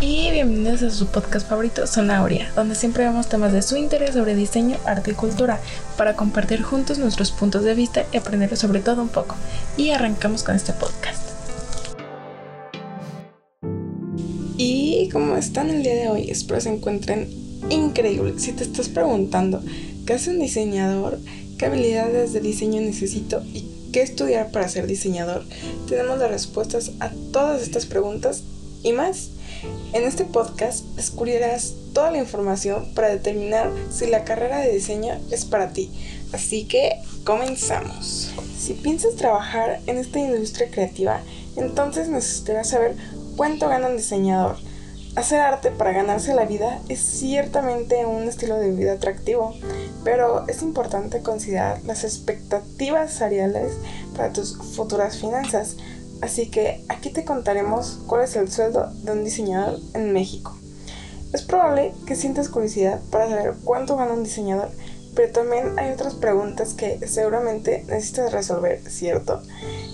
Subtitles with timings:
[0.00, 4.34] y bienvenidos a su podcast favorito, Sonauria, donde siempre vemos temas de su interés sobre
[4.34, 5.58] diseño, arte y cultura
[5.96, 9.36] para compartir juntos nuestros puntos de vista y aprender sobre todo un poco.
[9.78, 11.30] Y arrancamos con este podcast.
[14.58, 17.30] Y como están el día de hoy, espero se encuentren
[17.70, 18.42] increíbles.
[18.42, 19.62] Si te estás preguntando
[20.04, 21.18] qué hace un diseñador,
[21.58, 25.44] qué habilidades de diseño necesito y qué estudiar para ser diseñador,
[25.88, 28.42] tenemos las respuestas a todas estas preguntas
[28.86, 29.30] y más.
[29.92, 35.44] En este podcast descubrirás toda la información para determinar si la carrera de diseño es
[35.44, 35.90] para ti.
[36.32, 38.32] Así que comenzamos.
[38.56, 41.20] Si piensas trabajar en esta industria creativa,
[41.56, 42.94] entonces necesitarás saber
[43.36, 44.56] cuánto gana un diseñador.
[45.16, 49.54] Hacer arte para ganarse la vida es ciertamente un estilo de vida atractivo,
[50.04, 53.72] pero es importante considerar las expectativas salariales
[54.14, 55.76] para tus futuras finanzas.
[56.22, 60.56] Así que aquí te contaremos cuál es el sueldo de un diseñador en México.
[61.32, 64.70] Es probable que sientas curiosidad para saber cuánto gana un diseñador,
[65.14, 69.42] pero también hay otras preguntas que seguramente necesitas resolver, ¿cierto?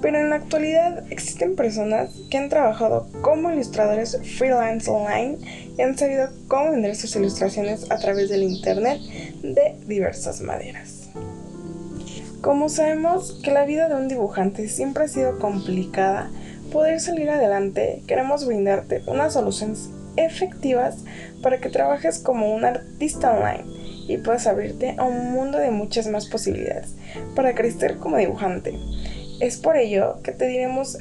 [0.00, 5.38] Pero en la actualidad existen personas que han trabajado como ilustradores freelance online
[5.76, 9.00] y han sabido cómo vender sus ilustraciones a través del internet
[9.42, 11.10] de diversas maneras.
[12.40, 16.30] Como sabemos que la vida de un dibujante siempre ha sido complicada,
[16.72, 20.98] poder salir adelante queremos brindarte unas soluciones efectivas
[21.42, 23.64] para que trabajes como un artista online
[24.08, 26.94] y puedas abrirte a un mundo de muchas más posibilidades
[27.34, 28.74] para crecer como dibujante.
[29.40, 30.98] Es por ello que te diremos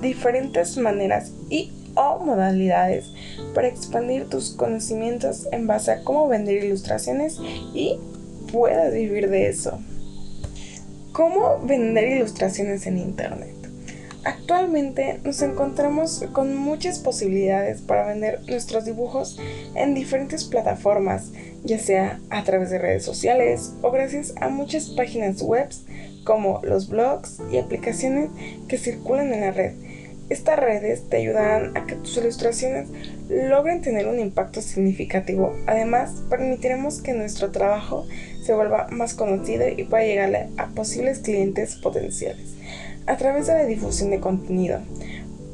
[0.00, 3.12] diferentes maneras y o modalidades
[3.54, 7.38] para expandir tus conocimientos en base a cómo vender ilustraciones
[7.74, 7.98] y
[8.50, 9.78] puedas vivir de eso.
[11.12, 13.61] ¿Cómo vender ilustraciones en Internet?
[14.24, 19.40] Actualmente nos encontramos con muchas posibilidades para vender nuestros dibujos
[19.74, 21.32] en diferentes plataformas,
[21.64, 25.68] ya sea a través de redes sociales o gracias a muchas páginas web
[26.22, 28.30] como los blogs y aplicaciones
[28.68, 29.72] que circulan en la red.
[30.28, 32.88] Estas redes te ayudarán a que tus ilustraciones
[33.28, 35.52] logren tener un impacto significativo.
[35.66, 38.06] Además, permitiremos que nuestro trabajo
[38.42, 42.61] se vuelva más conocido y pueda llegarle a posibles clientes potenciales
[43.06, 44.80] a través de la difusión de contenido.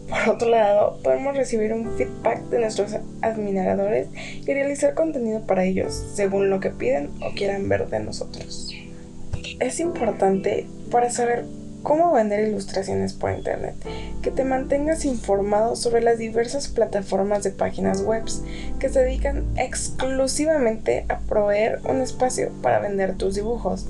[0.08, 5.94] Por otro lado, podemos recibir un feedback de nuestros admiradores y realizar contenido para ellos,
[6.14, 8.74] según lo que piden o quieran ver de nosotros
[9.60, 11.44] es importante para saber
[11.82, 13.74] cómo vender ilustraciones por internet,
[14.22, 18.24] que te mantengas informado sobre las diversas plataformas de páginas web
[18.78, 23.86] que se dedican exclusivamente a proveer un espacio para vender tus dibujos.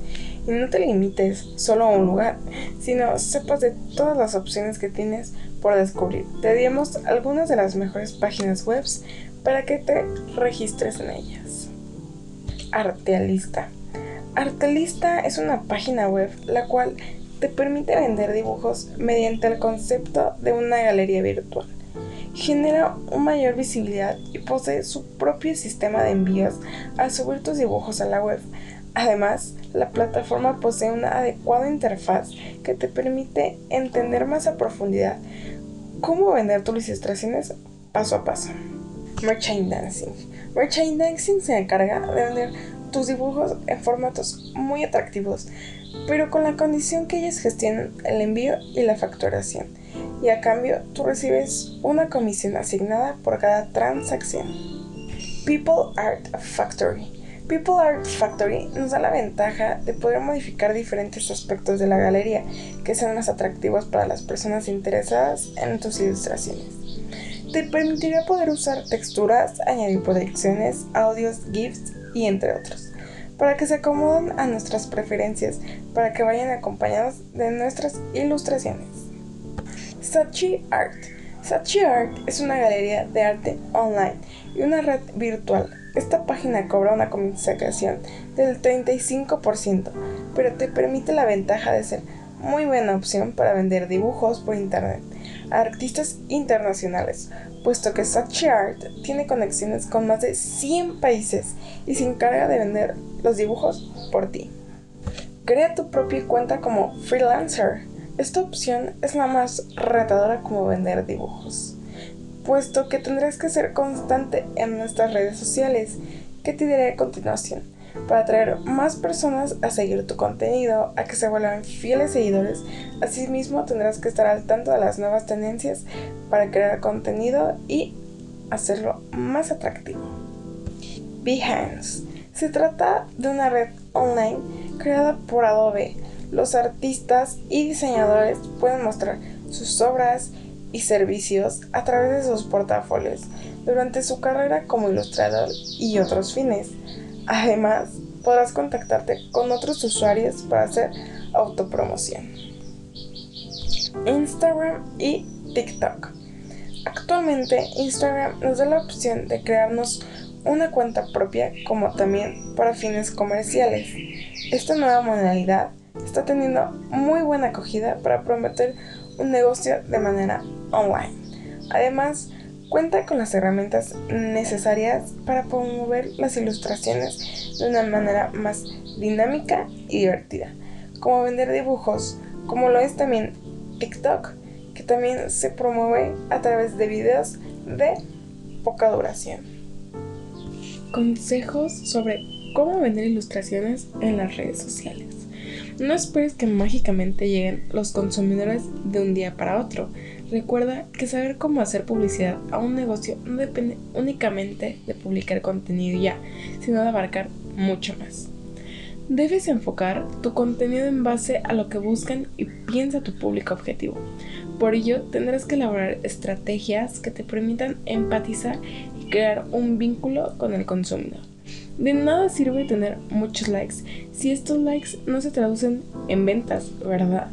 [0.49, 2.38] No te limites solo a un lugar,
[2.81, 6.25] sino sepas de todas las opciones que tienes por descubrir.
[6.40, 8.85] Te dimos algunas de las mejores páginas web
[9.45, 10.05] para que te
[10.37, 11.69] registres en ellas.
[12.73, 13.69] Artealista
[14.35, 16.97] Artelista es una página web la cual
[17.40, 21.67] te permite vender dibujos mediante el concepto de una galería virtual.
[22.35, 26.55] Genera una mayor visibilidad y posee su propio sistema de envíos
[26.97, 28.40] al subir tus dibujos a la web.
[28.99, 32.31] Además, la plataforma posee una adecuada interfaz
[32.64, 35.19] que te permite entender más a profundidad
[36.00, 37.55] cómo vender tus ilustraciones
[37.93, 38.50] paso a paso.
[39.23, 40.12] Merchandising.
[40.52, 42.50] Merchandising se encarga de vender
[42.90, 45.47] tus dibujos en formatos muy atractivos,
[46.09, 49.69] pero con la condición que ellos gestionen el envío y la facturación.
[50.25, 54.49] Y a cambio, tú recibes una comisión asignada por cada transacción.
[55.47, 57.17] People Art Factory.
[57.49, 62.45] People Art Factory nos da la ventaja de poder modificar diferentes aspectos de la galería
[62.85, 66.67] que sean más atractivos para las personas interesadas en tus ilustraciones.
[67.50, 72.93] Te permitirá poder usar texturas, añadir proyecciones, audios, GIFs y entre otros,
[73.38, 75.59] para que se acomoden a nuestras preferencias,
[75.95, 78.88] para que vayan acompañados de nuestras ilustraciones.
[80.02, 81.02] Sachi Art.
[81.40, 84.17] Sachi Art es una galería de arte online
[84.55, 85.77] y una red virtual.
[85.95, 87.99] Esta página cobra una comisión
[88.37, 89.90] del 35%,
[90.35, 92.02] pero te permite la ventaja de ser
[92.40, 95.00] muy buena opción para vender dibujos por internet
[95.50, 97.30] a artistas internacionales,
[97.64, 101.54] puesto que Sachi Art tiene conexiones con más de 100 países
[101.87, 104.50] y se encarga de vender los dibujos por ti.
[105.47, 107.87] Crea tu propia cuenta como freelancer.
[108.18, 111.77] Esta opción es la más retadora como vender dibujos
[112.49, 115.99] puesto que tendrás que ser constante en nuestras redes sociales,
[116.43, 117.62] que te diré a continuación,
[118.09, 122.62] para atraer más personas a seguir tu contenido, a que se vuelvan fieles seguidores.
[123.02, 125.85] Asimismo, tendrás que estar al tanto de las nuevas tendencias
[126.31, 127.95] para crear contenido y
[128.49, 130.00] hacerlo más atractivo.
[131.23, 132.05] Behance.
[132.33, 134.38] Se trata de una red online
[134.78, 135.97] creada por Adobe.
[136.31, 139.19] Los artistas y diseñadores pueden mostrar
[139.50, 140.31] sus obras,
[140.72, 143.22] y servicios a través de sus portafolios
[143.64, 145.48] durante su carrera como ilustrador
[145.78, 146.70] y otros fines.
[147.26, 147.90] Además,
[148.22, 150.90] podrás contactarte con otros usuarios para hacer
[151.34, 152.26] autopromoción.
[154.06, 156.12] Instagram y TikTok.
[156.87, 160.02] Actualmente Instagram nos da la opción de crearnos
[160.44, 163.88] una cuenta propia como también para fines comerciales.
[164.52, 165.70] Esta nueva modalidad
[166.04, 168.75] está teniendo muy buena acogida para prometer
[169.18, 171.12] un negocio de manera online.
[171.70, 172.30] Además,
[172.68, 178.64] cuenta con las herramientas necesarias para promover las ilustraciones de una manera más
[178.98, 180.52] dinámica y divertida,
[181.00, 183.32] como vender dibujos, como lo es también
[183.78, 184.32] TikTok,
[184.75, 187.94] que también se promueve a través de videos de
[188.64, 189.40] poca duración.
[190.92, 195.06] Consejos sobre cómo vender ilustraciones en las redes sociales.
[195.78, 199.90] No esperes que mágicamente lleguen los consumidores de un día para otro.
[200.30, 206.00] Recuerda que saber cómo hacer publicidad a un negocio no depende únicamente de publicar contenido
[206.00, 206.18] ya,
[206.61, 208.28] sino de abarcar mucho más.
[209.08, 213.97] Debes enfocar tu contenido en base a lo que buscan y piensa tu público objetivo.
[214.58, 218.58] Por ello, tendrás que elaborar estrategias que te permitan empatizar
[219.00, 221.20] y crear un vínculo con el consumidor.
[221.78, 223.76] De nada sirve tener muchos likes
[224.12, 227.28] si estos likes no se traducen en ventas, ¿verdad?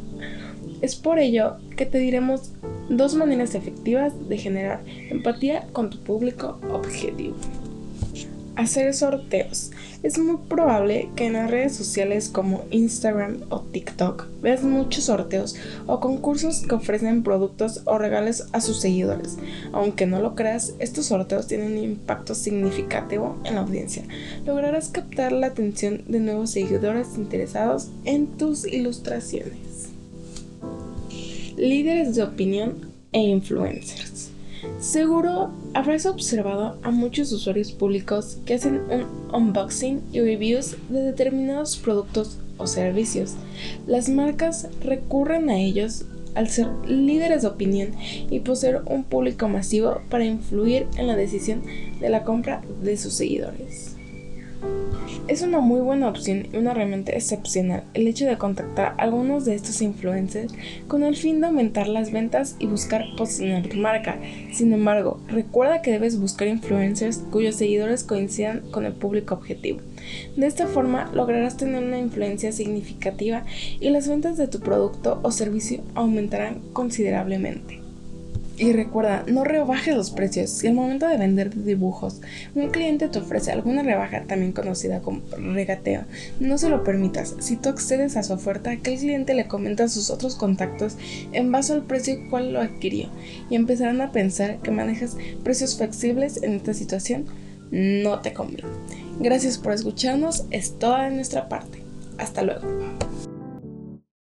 [0.80, 2.50] Es por ello que te diremos
[2.88, 7.36] dos maneras efectivas de generar empatía con tu público objetivo.
[8.56, 9.70] Hacer sorteos.
[10.02, 15.56] Es muy probable que en las redes sociales como Instagram o TikTok veas muchos sorteos
[15.86, 19.36] o concursos que ofrecen productos o regalos a sus seguidores.
[19.72, 24.04] Aunque no lo creas, estos sorteos tienen un impacto significativo en la audiencia.
[24.46, 29.75] Lograrás captar la atención de nuevos seguidores interesados en tus ilustraciones.
[31.56, 34.30] Líderes de opinión e influencers.
[34.78, 41.78] Seguro habrás observado a muchos usuarios públicos que hacen un unboxing y reviews de determinados
[41.78, 43.36] productos o servicios.
[43.86, 47.92] Las marcas recurren a ellos al ser líderes de opinión
[48.30, 51.62] y poseer un público masivo para influir en la decisión
[52.00, 53.95] de la compra de sus seguidores.
[55.28, 59.44] Es una muy buena opción y una herramienta excepcional el hecho de contactar a algunos
[59.44, 60.52] de estos influencers
[60.86, 64.20] con el fin de aumentar las ventas y buscar posicionar tu marca.
[64.52, 69.80] Sin embargo, recuerda que debes buscar influencers cuyos seguidores coincidan con el público objetivo.
[70.36, 73.44] De esta forma lograrás tener una influencia significativa
[73.80, 77.85] y las ventas de tu producto o servicio aumentarán considerablemente.
[78.58, 80.50] Y recuerda, no rebajes los precios.
[80.50, 82.22] Si al momento de vender dibujos
[82.54, 86.04] un cliente te ofrece alguna rebaja, también conocida como regateo,
[86.40, 87.34] no se lo permitas.
[87.38, 90.96] Si tú accedes a su oferta, que el cliente le comenta a sus otros contactos
[91.32, 93.10] en base al precio cual lo adquirió
[93.50, 97.26] y empezarán a pensar que manejas precios flexibles en esta situación,
[97.70, 98.68] no te conviene.
[99.20, 101.82] Gracias por escucharnos, es toda de nuestra parte.
[102.18, 102.66] Hasta luego.